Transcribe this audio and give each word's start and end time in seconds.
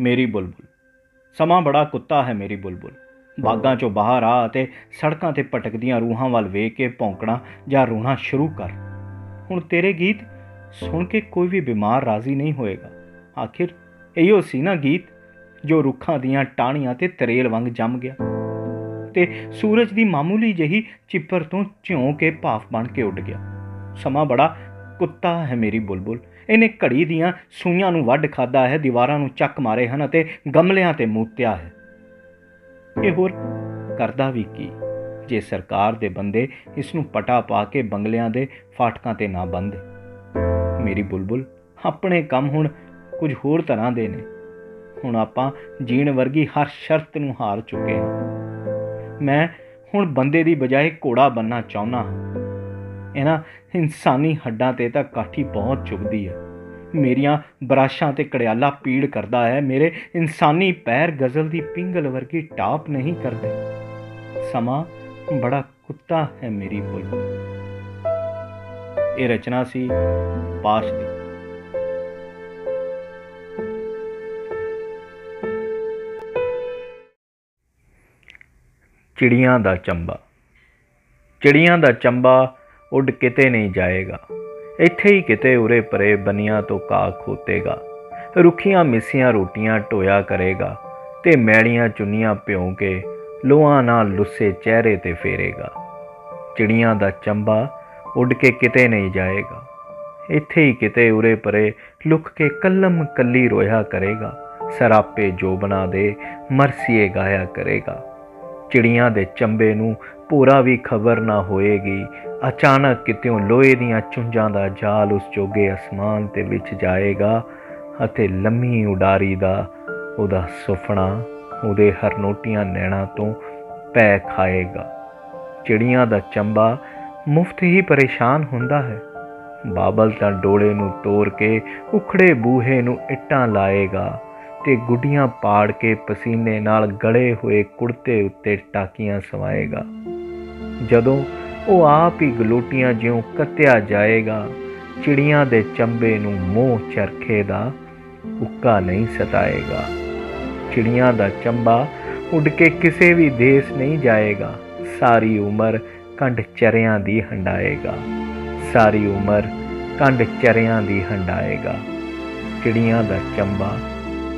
ਮੇਰੀ 0.00 0.26
ਬੁਲਬੁਲ। 0.26 0.66
ਸਮਾਂ 1.38 1.62
ਬੜਾ 1.62 1.84
ਕੁੱਤਾ 1.84 2.22
ਹੈ 2.22 2.34
ਮੇਰੀ 2.34 2.56
ਬੁਲਬੁਲ। 2.56 2.92
ਬਾਗਾਂ 3.40 3.76
ਚੋਂ 3.76 3.90
ਬਾਹਰ 3.90 4.22
ਆ 4.22 4.46
ਅਤੇ 4.46 4.68
ਸੜਕਾਂ 4.92 5.32
ਤੇ 5.32 5.42
ਭਟਕਦੀਆਂ 5.42 6.00
ਰੂਹਾਂ 6.00 6.28
ਵੱਲ 6.28 6.48
ਵੇਖ 6.48 6.74
ਕੇ 6.74 6.88
ਭੌਂਕਣਾ 6.88 7.40
ਜਾਂ 7.68 7.86
ਰੋਣਾ 7.86 8.14
ਸ਼ੁਰੂ 8.14 8.48
ਕਰ। 8.48 8.70
ਹੁਣ 9.50 9.60
ਤੇਰੇ 9.60 9.92
ਗੀਤ 9.92 10.16
ਸੁਣ 10.72 11.04
ਕੇ 11.04 11.20
ਕੋਈ 11.20 11.48
ਵੀ 11.48 11.60
ਬਿਮਾਰ 11.60 12.04
ਰਾਜ਼ੀ 12.04 12.34
ਨਹੀਂ 12.34 12.52
ਹੋਏਗਾ। 12.52 12.90
ਆਖਿਰ 13.42 13.68
ਇਹੋ 14.16 14.40
ਸੀ 14.40 14.62
ਨਾ 14.62 14.74
ਗੀਤ 14.74 15.02
ਜੋ 15.64 15.84
ਰੁੱਖਾਂ 15.84 16.18
ਦੀਆਂ 16.18 16.44
ਟਾਹਣੀਆਂ 16.44 16.94
ਤੇ 16.94 17.08
ਤਰੇਲ 17.08 17.48
ਵਾਂਗ 17.48 17.64
ਜੰਮ 17.64 17.98
ਗਿਆ। 17.98 18.14
ਤੇ 19.14 19.48
ਸੂਰਜ 19.52 19.92
ਦੀ 19.92 20.04
ਮਾਮੂਲੀ 20.04 20.52
ਜਹੀ 20.52 20.84
ਚਿੱਪਰ 21.08 21.42
ਤੋਂ 21.42 21.64
ਝਿਉਂ 21.82 22.14
ਕੇ 22.14 22.30
ਭਾਫ 22.30 22.64
ਬਣ 22.72 22.88
ਕੇ 22.88 23.02
ਉੱਡ 23.02 23.20
ਗਿਆ। 23.20 23.38
ਸਮਾਂ 23.96 24.24
ਬੜਾ 24.24 24.56
ਕੁੱਤਾ 24.98 25.46
ਹੈ 25.46 25.56
ਮੇਰੀ 25.56 25.78
ਬੁਲਬੁਲ। 25.78 26.18
ਇਹਨੇ 26.50 26.68
ਘੜੀ 26.68 27.04
ਦੀਆਂ 27.04 27.32
ਸੂਈਆਂ 27.50 27.92
ਨੂੰ 27.92 28.04
ਵੱਢ 28.04 28.32
ਖਾਦਾ 28.32 28.68
ਹੈ, 28.68 28.78
ਦੀਵਾਰਾਂ 28.78 29.18
ਨੂੰ 29.18 29.28
ਚੱਕ 29.28 29.60
ਮਾਰੇ 29.60 29.88
ਹਨ 29.88 30.04
ਅਤੇ 30.04 30.28
ਗਮਲਿਆਂ 30.54 30.94
ਤੇ 30.94 31.06
ਮੂਤਿਆ 31.06 31.56
ਹੈ। 31.56 31.72
ਇਹ 33.02 33.12
ਹੋਰ 33.12 33.32
ਕਰਦਾ 33.98 34.30
ਵੀ 34.30 34.44
ਕੀ? 34.54 34.70
ਜੇ 35.28 35.40
ਸਰਕਾਰ 35.40 35.92
ਦੇ 35.92 36.08
ਬੰਦੇ 36.08 36.48
ਇਸ 36.76 36.94
ਨੂੰ 36.94 37.04
ਪਟਾ 37.04 37.40
ਪਾ 37.40 37.64
ਕੇ 37.64 37.82
ਬੰਗਲਿਆਂ 37.82 38.30
ਦੇ 38.30 38.48
ਫਾਟਕਾਂ 38.78 39.14
ਤੇ 39.14 39.28
ਨਾ 39.28 39.44
ਬੰਦੇ 39.44 39.78
ਮੇਰੀ 40.80 41.02
ਬੁਲਬੁਲ, 41.02 41.44
ਆਪਣੇ 41.84 42.22
ਕੰਮ 42.22 42.48
ਹੁਣ 42.48 42.68
ਕੁਝ 43.20 43.34
ਹੋਰ 43.44 43.62
ਤਰ੍ਹਾਂ 43.62 43.92
ਦੇ 43.92 44.08
ਨੇ। 44.08 44.18
ਹੁਣ 45.04 45.16
ਆਪਾਂ 45.16 45.50
ਜੀਣ 45.84 46.10
ਵਰਗੀ 46.10 46.46
ਹਰ 46.46 46.66
ਸ਼ਰਤ 46.66 47.18
ਨੂੰ 47.18 47.34
ਹਾਰ 47.40 47.60
ਚੁੱਕੇ 47.60 47.98
ਹਾਂ। 47.98 48.24
ਮੈਂ 49.22 49.48
ਹੁਣ 49.94 50.06
ਬੰਦੇ 50.06 50.44
ਦੀ 50.44 50.54
ਬਜਾਏ 50.54 50.90
ਘੋੜਾ 50.90 51.28
ਬੰਨਾ 51.28 51.60
ਚਾਹੁੰਦਾ 51.60 51.98
ਹਾਂ। 51.98 52.43
ਇਹਨਾਂ 53.16 53.38
ਇਨਸਾਨੀ 53.74 54.34
ਹੱਡਾਂ 54.34 54.72
ਤੇ 54.72 54.88
ਤਾਂ 54.88 55.04
ਕਾਠੀ 55.04 55.44
ਬਹੁਤ 55.44 55.86
ਚੁਗਦੀ 55.86 56.28
ਹੈ। 56.28 56.34
ਮੇਰੀਆਂ 56.94 57.38
ਬਰਾਸ਼ਾਂ 57.64 58.12
ਤੇ 58.12 58.24
ਕੜਿਆਲਾ 58.24 58.70
ਪੀੜ 58.70 59.06
ਕਰਦਾ 59.06 59.48
ਹੈ। 59.48 59.60
ਮੇਰੇ 59.60 59.92
ਇਨਸਾਨੀ 60.14 60.72
ਪੈਰ 60.72 61.10
ਗਜ਼ਲ 61.10 61.48
ਦੀ 61.48 61.60
ਪਿੰਗਲ 61.60 62.08
ਵਰਗੀ 62.08 62.40
ਟਾਪ 62.40 62.90
ਨਹੀਂ 62.90 63.14
ਕਰਦੇ। 63.14 63.48
ਸਮਾਂ 64.52 64.84
ਬੜਾ 65.40 65.60
ਕੁੱਤਾ 65.60 66.28
ਹੈ 66.42 66.50
ਮੇਰੀ 66.50 66.80
ਬੁਲਬੁਲ 66.80 67.20
ਇਹ 69.18 69.28
ਰਚਨਾ 69.28 69.64
ਸੀ 69.64 69.90
ਪਾਸ਼ 70.62 70.92
ਦੀ। 70.92 71.04
ਚਿੜੀਆਂ 79.16 79.58
ਦਾ 79.60 79.76
ਚੰਬਾ। 79.76 80.18
ਚਿੜੀਆਂ 81.40 81.78
ਦਾ 81.78 81.92
ਚੰਬਾ 81.92 82.56
ਉੱਡ 82.94 83.10
ਕਿਤੇ 83.10 83.50
ਨਹੀਂ 83.50 83.70
ਜਾਏਗਾ। 83.70 84.18
ਇੱਥੇ 84.80 85.16
ਹੀ 85.16 85.22
ਕਿਤੇ 85.22 85.56
ਉਰੇ 85.56 85.80
ਪਰੇ 85.80 86.16
ਬਨੀਆਂ 86.16 86.62
ਤੋਂ 86.62 86.78
ਕਾ 86.78 87.10
ਖੋਤੇਗਾ। 87.10 87.80
ਰੁੱਖੀਆਂ 88.38 88.84
ਮਿੱਸੀਆਂ 88.84 89.32
ਰੋਟੀਆਂ 89.32 89.80
ਟੋਇਆ 89.80 90.22
ਕਰੇਗਾ 90.22 90.76
ਤੇ 91.24 91.36
ਮੈਲੀਆਂ 91.36 91.88
ਚੁੰਨੀਆਂ 91.88 92.34
ਭਿਉਂ 92.34 92.74
ਕੇ 92.74 93.02
ਲੋਹਾਂ 93.44 93.82
ਨਾਲ 93.82 94.08
ਲੁੱਸੇ 94.08 94.52
ਚਿਹਰੇ 94.52 94.96
ਤੇ 94.96 95.12
ਫੇਰੇਗਾ। 95.12 95.72
ਚਿੜੀਆਂ 96.56 96.94
ਦਾ 96.94 97.10
ਚੰਬਾ 97.10 97.80
ਉੱਡ 98.16 98.34
ਕੇ 98.34 98.50
ਕਿਤੇ 98.50 98.88
ਨਹੀਂ 98.88 99.10
ਜਾਏਗਾ। 99.10 99.62
ਇੱਥੇ 100.30 100.64
ਹੀ 100.64 100.72
ਕਿਤੇ 100.72 101.10
ਉਰੇ 101.10 101.34
ਪਰੇ 101.34 101.72
ਲੁਕ 102.06 102.30
ਕੇ 102.36 102.48
ਕੱਲਮ 102.48 103.04
ਕੱਲੀ 103.04 103.48
ਰੋਇਆ 103.48 103.82
ਕਰੇਗਾ। 103.82 104.58
ਸਰਾਪੇ 104.70 105.30
ਜੋਬਨਾ 105.30 105.86
ਦੇ 105.86 106.14
ਮਰਸੀਏ 106.52 107.08
ਗਾਇਆ 107.08 107.44
ਕਰੇਗਾ। 107.44 108.02
ਚਿੜੀਆਂ 108.70 109.10
ਦੇ 109.10 109.26
ਚੰਬੇ 109.36 109.74
ਨੂੰ 109.74 109.96
ਪੂਰਾ 110.28 110.60
ਵੀ 110.60 110.76
ਖਬਰ 110.76 111.20
ਨਾ 111.20 111.42
ਹੋਏਗੀ। 111.42 112.06
ਅਚਾਨਕ 112.48 113.04
ਕਿਤੇੋਂ 113.04 113.40
ਲੋਹੇ 113.40 113.74
ਦੀਆਂ 113.74 114.00
ਚੁੰਝਾਂ 114.00 114.50
ਦਾ 114.50 114.68
ਜਾਲ 114.68 115.12
ਉਸ 115.12 115.22
ਜੋਗੇ 115.32 115.74
ਅਸਮਾਨ 115.74 116.26
ਤੇ 116.26 116.42
ਵਿੱਚ 116.42 116.74
ਜਾਏਗਾ 116.74 117.42
ਅਤੇ 118.04 118.28
ਲੰਮੀ 118.28 118.84
ਉਡਾਰੀ 118.84 119.34
ਦਾ 119.34 119.66
ਉਹਦਾ 120.18 120.48
ਸੁਪਨਾ 120.66 121.22
ਉਹਦੇ 121.68 121.92
ਹਰਨੋਟੀਆਂ 121.92 122.64
ਨੈਣਾ 122.64 123.04
ਤੋਂ 123.04 123.34
ਪੈ 123.94 124.18
ਖਾਏਗਾ। 124.18 124.90
ਚਿੜੀਆਂ 125.64 126.06
ਦਾ 126.06 126.20
ਚੰਬਾ 126.32 126.78
ਮੁਫਤ 127.28 127.62
ਹੀ 127.62 127.80
ਪਰੇਸ਼ਾਨ 127.80 128.46
ਹੁੰਦਾ 128.52 128.82
ਹੈ। 128.82 129.00
ਬਾਬਲ 129.66 130.10
ਤਾਂ 130.10 130.32
ਡੋਲੇ 130.32 130.74
ਨੂੰ 130.74 130.92
ਤੋੜ 131.04 131.28
ਕੇ 131.28 131.60
ਉਖੜੇ 131.94 132.34
ਬੂਹੇ 132.34 132.82
ਨੂੰ 132.82 132.98
ਇੱਟਾਂ 133.10 133.48
ਲਾਏਗਾ। 133.48 134.20
ਤੇ 134.64 134.76
ਗੁੱਡੀਆਂ 134.76 135.28
ਪਾੜ 135.28 135.72
ਕੇ 135.72 135.94
ਪਸੀਨੇ 135.94 136.60
ਨਾਲ 136.60 136.86
ਗਲੇ 136.86 137.36
ਹੋਏ 137.44 137.62
ਕੁੜਤੇ 137.62 138.22
ਉੱਤੇ 138.22 138.56
ਟਾਕੀਆਂ 138.56 139.20
ਸਵਾਏਗਾ। 139.20 139.84
ਜਦੋਂ 140.90 141.24
ਉਹ 141.68 141.82
ਆਪ 141.82 142.22
ਹੀ 142.22 142.30
ਗਲੋਟੀਆਂ 142.30 142.94
ਜਿਉਂ 142.94 143.22
ਕੱਤਿਆ 143.38 143.80
ਜਾਏਗਾ, 143.80 144.48
ਚਿੜੀਆਂ 145.04 145.46
ਦੇ 145.46 145.64
ਚੰਬੇ 145.76 146.18
ਨੂੰ 146.18 146.32
ਮੋਹ 146.32 146.78
ਚਰਖੇ 146.94 147.42
ਦਾ 147.42 147.72
ਉੱਕਾ 148.40 148.80
ਨਹੀਂ 148.80 149.06
ਸਤਾਏਗਾ। 149.06 149.84
ਚਿੜੀਆਂ 150.74 151.12
ਦਾ 151.12 151.28
ਚੰਬਾ 151.28 151.88
ਉੱਡ 152.32 152.48
ਕੇ 152.48 152.70
ਕਿਸੇ 152.70 153.14
ਵੀ 153.14 153.30
ਦੇਸ਼ 153.30 153.72
ਨਹੀਂ 153.72 153.98
ਜਾਏਗਾ। 153.98 154.54
ਸਾਰੀ 155.00 155.38
ਉਮਰ 155.38 155.78
ਕੰਡ 156.16 156.40
ਚਰਿਆਂ 156.56 157.00
ਦੀ 157.00 157.22
ਹੰਡਾਏਗਾ। 157.22 157.94
ਸਾਰੀ 158.72 159.06
ਉਮਰ 159.06 159.42
ਕੰਡ 159.98 160.22
ਚਰਿਆਂ 160.42 160.82
ਦੀ 160.82 161.02
ਹੰਡਾਏਗਾ। 161.12 161.74
ਚਿੜੀਆਂ 162.64 163.04
ਦਾ 163.04 163.18
ਚੰਬਾ 163.36 163.76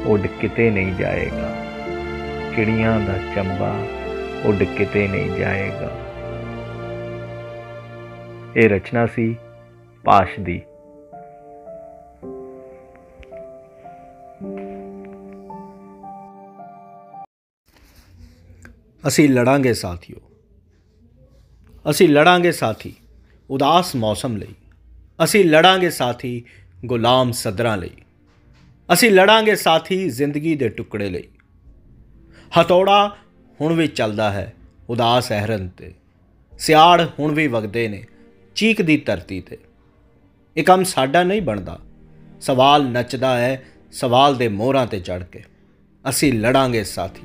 ਉੱਡ 0.06 0.27
ਕਿਤੇ 0.27 0.71
ਨਹੀਂ 0.71 0.94
ਜਾਏਗਾ। 0.94 1.65
ਚਿੜੀਆਂ 2.56 3.00
ਦਾ 3.00 3.34
ਚੰਬਾ 3.34 3.87
ਉੱਡ 4.44 4.62
ਕਿਤੇ 4.62 5.09
ਨਹੀਂ 5.09 5.31
ਜਾਏਗਾ। 5.31 5.91
ਇਹ 8.56 8.69
ਰਚਨਾ 8.69 9.06
ਸੀ 9.06 9.37
ਪਾਸ਼ 10.05 10.41
ਦੀ। 10.41 10.62
ਅਸੀਂ 19.09 19.28
ਲੜਾਂਗੇ 19.28 19.75
ਸਾਥੀਓ। 19.75 20.17
ਅਸੀਂ 21.91 22.09
ਲੜਾਂਗੇ 22.09 22.53
ਸਾਥੀ 22.53 22.94
ਉਦਾਸ 23.50 23.97
ਮੌਸਮ 23.97 24.37
ਲਈ। 24.37 24.55
ਅਸੀਂ 25.25 25.44
ਲੜਾਂਗੇ 25.44 25.91
ਸਾਥੀ 25.91 26.44
ਗੁਲਾਮ 26.84 27.33
ਸਦਰਾਂ 27.33 27.77
ਲਈ। 27.77 27.91
ਅਸੀਂ 28.93 29.11
ਲੜਾਂਗੇ 29.11 29.57
ਸਾਥੀ 29.57 30.11
ਜ਼ਿੰਦਗੀ 30.11 30.57
ਦੇ 30.57 30.69
ਟੁਕੜੇ 30.69 31.11
ਲਈ। 31.11 31.23
ਹਤੋੜਾ 32.61 33.17
ਹੁਣ 33.61 33.73
ਵੀ 33.73 33.87
ਚੱਲਦਾ 33.87 34.31
ਹੈ 34.31 34.53
ਉਦਾਸ 34.89 35.33
ਅਹਰਨ 35.33 35.69
ਤੇ। 35.69 35.95
ਸਿਆੜ 36.59 37.07
ਹੁਣ 37.19 37.33
ਵੀ 37.33 37.47
ਵਗਦੇ 37.47 37.89
ਨੇ 37.89 38.05
ਚੀਕ 38.55 38.83
ਦੀ 38.83 38.97
ਧਰਤੀ 38.97 39.41
ਤੇ। 39.41 39.59
ਇਹ 40.57 40.65
ਕੰਮ 40.65 40.85
ਸਾਡਾ 40.85 41.23
ਨਹੀਂ 41.23 41.43
ਬਣਦਾ। 41.43 41.79
ਸਵਾਲ 42.41 42.85
ਨੱਚਦਾ 42.85 43.39
ਹੈ 43.39 43.65
ਸਵਾਲ 43.93 44.37
ਦੇ 44.37 44.49
ਮੋਹਰਾਂ 44.49 44.87
ਤੇ 44.87 45.01
ਚੜ 45.01 45.23
ਕੇ। 45.23 45.45
ਅਸੀਂ 46.09 46.33
ਲੜਾਂਗੇ 46.33 46.85
ਸਾਥੀ। 46.85 47.23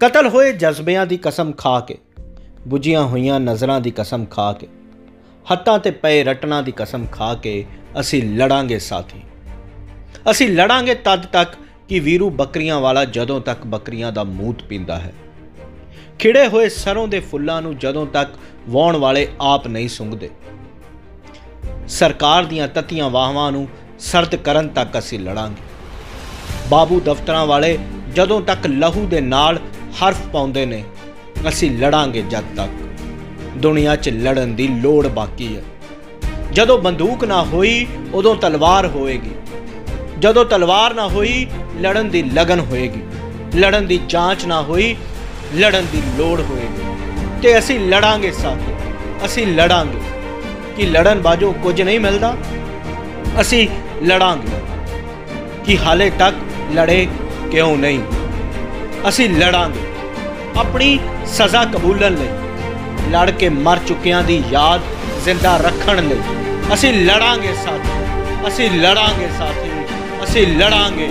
ਕਤਲ 0.00 0.28
ਹੋਏ 0.28 0.52
ਜਜ਼ਬਿਆਂ 0.52 1.06
ਦੀ 1.06 1.16
ਕਸਮ 1.16 1.52
ਖਾ 1.52 1.80
ਕੇ, 1.80 1.98
ਬੁਝੀਆਂ 2.68 3.02
ਹੋਈਆਂ 3.02 3.40
ਨਜ਼ਰਾਂ 3.40 3.80
ਦੀ 3.80 3.90
ਕਸਮ 3.90 4.24
ਖਾ 4.24 4.52
ਕੇ, 4.52 4.66
ਹੱਥਾਂ 5.52 5.78
ਤੇ 5.78 5.90
ਪਏ 5.90 6.24
ਰਟਣਾ 6.24 6.62
ਦੀ 6.62 6.72
ਕਸਮ 6.76 7.06
ਖਾ 7.06 7.34
ਕੇ 7.34 7.64
ਅਸੀਂ 8.00 8.22
ਲੜਾਂਗੇ 8.22 8.78
ਸਾਥੀ। 8.78 9.20
ਅਸੀਂ 10.30 10.48
ਲੜਾਂਗੇ 10.48 10.94
ਤਦ 10.94 11.26
ਤੱਕ 11.26 11.50
ਕਿ 11.88 12.00
ਵੀਰੂ 12.00 12.30
ਬੱਕਰੀਆਂ 12.30 12.80
ਵਾਲਾ 12.80 13.04
ਜਦੋਂ 13.04 13.40
ਤੱਕ 13.40 13.66
ਬੱਕਰੀਆਂ 13.66 14.12
ਦਾ 14.12 14.24
ਮੂਤ 14.24 14.62
ਪੀਂਦਾ 14.62 14.98
ਹੈ। 14.98 15.12
ਖਿੜੇ 16.18 16.46
ਹੋਏ 16.46 16.68
ਸਰੋਂ 16.68 17.08
ਦੇ 17.08 17.20
ਫੁੱਲਾਂ 17.20 17.62
ਨੂੰ 17.62 17.78
ਜਦੋਂ 17.78 18.06
ਤੱਕ 18.06 18.30
ਵਾਉਣ 18.68 18.96
ਵਾਲੇ 18.96 19.28
ਆਪ 19.40 19.66
ਨਹੀਂ 19.66 19.88
ਸੁੰਘਦੇ। 19.88 20.30
ਸਰਕਾਰ 21.88 22.44
ਦੀਆਂ 22.44 22.68
ਤਤੀਆਂ 22.68 23.10
ਵਾਹਵਾਂ 23.10 23.52
ਨੂੰ 23.52 23.68
ਸਰਦ 23.98 24.36
ਕਰਨ 24.36 24.68
ਤੱਕ 24.68 24.98
ਅਸੀਂ 24.98 25.18
ਲੜਾਂਗੇ। 25.18 25.62
ਬਾਬੂ 26.68 27.00
ਦਫ਼ਤਰਾਂ 27.00 27.46
ਵਾਲੇ 27.46 27.78
ਜਦੋਂ 28.16 28.40
ਤੱਕ 28.40 28.66
ਲਹੂ 28.66 29.06
ਦੇ 29.06 29.20
ਨਾਲ 29.20 29.58
ਹਰਫ 30.02 30.26
ਪਾਉਂਦੇ 30.26 30.66
ਨੇ, 30.66 30.84
ਅਸੀਂ 31.48 31.78
ਲੜਾਂਗੇ 31.78 32.22
ਜਦ 32.22 32.44
ਤੱਕ। 32.56 32.70
ਦੁਨੀਆ 33.56 33.96
'ਚ 33.96 34.08
ਲੜਨ 34.08 34.54
ਦੀ 34.54 34.68
ਲੋੜ 34.68 35.06
ਬਾਕੀ 35.06 35.56
ਹੈ। 35.56 35.62
ਜਦੋਂ 36.52 36.78
ਬੰਦੂਕ 36.78 37.24
ਨਾ 37.24 37.42
ਹੋਈ, 37.42 37.86
ਉਦੋਂ 38.14 38.36
ਤਲਵਾਰ 38.36 38.86
ਹੋਏਗੀ। 38.86 39.30
ਜਦੋਂ 40.22 40.44
ਤਲਵਾਰ 40.44 40.94
ਨਾ 40.94 41.08
ਹੋਈ, 41.08 41.46
ਲੜਨ 41.80 42.08
ਦੀ 42.08 42.22
ਲਗਨ 42.22 42.60
ਹੋਏਗੀ। 42.60 43.02
ਲੜਨ 43.58 43.86
ਦੀ 43.86 44.00
ਜਾਂਚ 44.08 44.44
ਨਾ 44.44 44.62
ਹੋਈ, 44.62 44.96
ਲੜਨ 45.56 45.86
ਦੀ 45.92 46.02
ਲੋੜ 46.18 46.40
ਹੋਏਗੀ। 46.40 46.82
ਤੇ 47.42 47.58
ਅਸੀਂ 47.58 47.80
ਲੜਾਂਗੇ 47.80 48.32
ਸਾਥੀ। 48.32 48.74
ਅਸੀਂ 49.26 49.46
ਲੜਾਂਗੇ। 49.46 50.00
ਕਿ 50.76 50.86
ਲੜਨ 50.86 51.22
ਬਾਜੋ 51.22 51.52
ਕੁਝ 51.52 51.82
ਨਹੀਂ 51.82 52.00
ਮਿਲਦਾ? 52.00 52.36
ਅਸੀਂ 53.40 53.68
ਲੜਾਂਗੇ। 54.04 54.48
ਕਿ 55.64 55.78
ਹਾਲੇ 55.78 56.10
ਤੱਕ 56.10 56.36
ਲੜੇ 56.74 57.08
ਕਿਉਂ 57.50 57.76
ਨਹੀਂ? 57.76 58.02
ਅਸੀਂ 59.08 59.30
ਲੜਾਂਗੇ। 59.30 59.80
ਆਪਣੀ 60.56 60.98
ਸਜ਼ਾ 61.26 61.64
ਕਬੂਲਣ 61.64 62.14
ਲਈ। 62.14 62.28
ਲੜ 63.10 63.30
ਕੇ 63.30 63.48
ਮਰ 63.48 63.78
ਚੁੱਕਿਆਂ 63.78 64.22
ਦੀ 64.22 64.42
ਯਾਦ 64.50 64.80
ਜ਼ਿੰਦਾ 65.24 65.56
ਰੱਖਣ 65.56 66.08
ਲਈ। 66.08 66.20
ਅਸੀਂ 66.74 66.92
ਲੜਾਂਗੇ 66.92 67.54
ਸਾਥੀ। 67.54 68.48
ਅਸੀਂ 68.48 68.70
ਲੜਾਂਗੇ 68.70 69.28
ਸਾਥੀ। 69.38 69.71
ਅਸੀਂ 70.24 70.46
ਲੜਾਂਗੇ। 70.46 71.08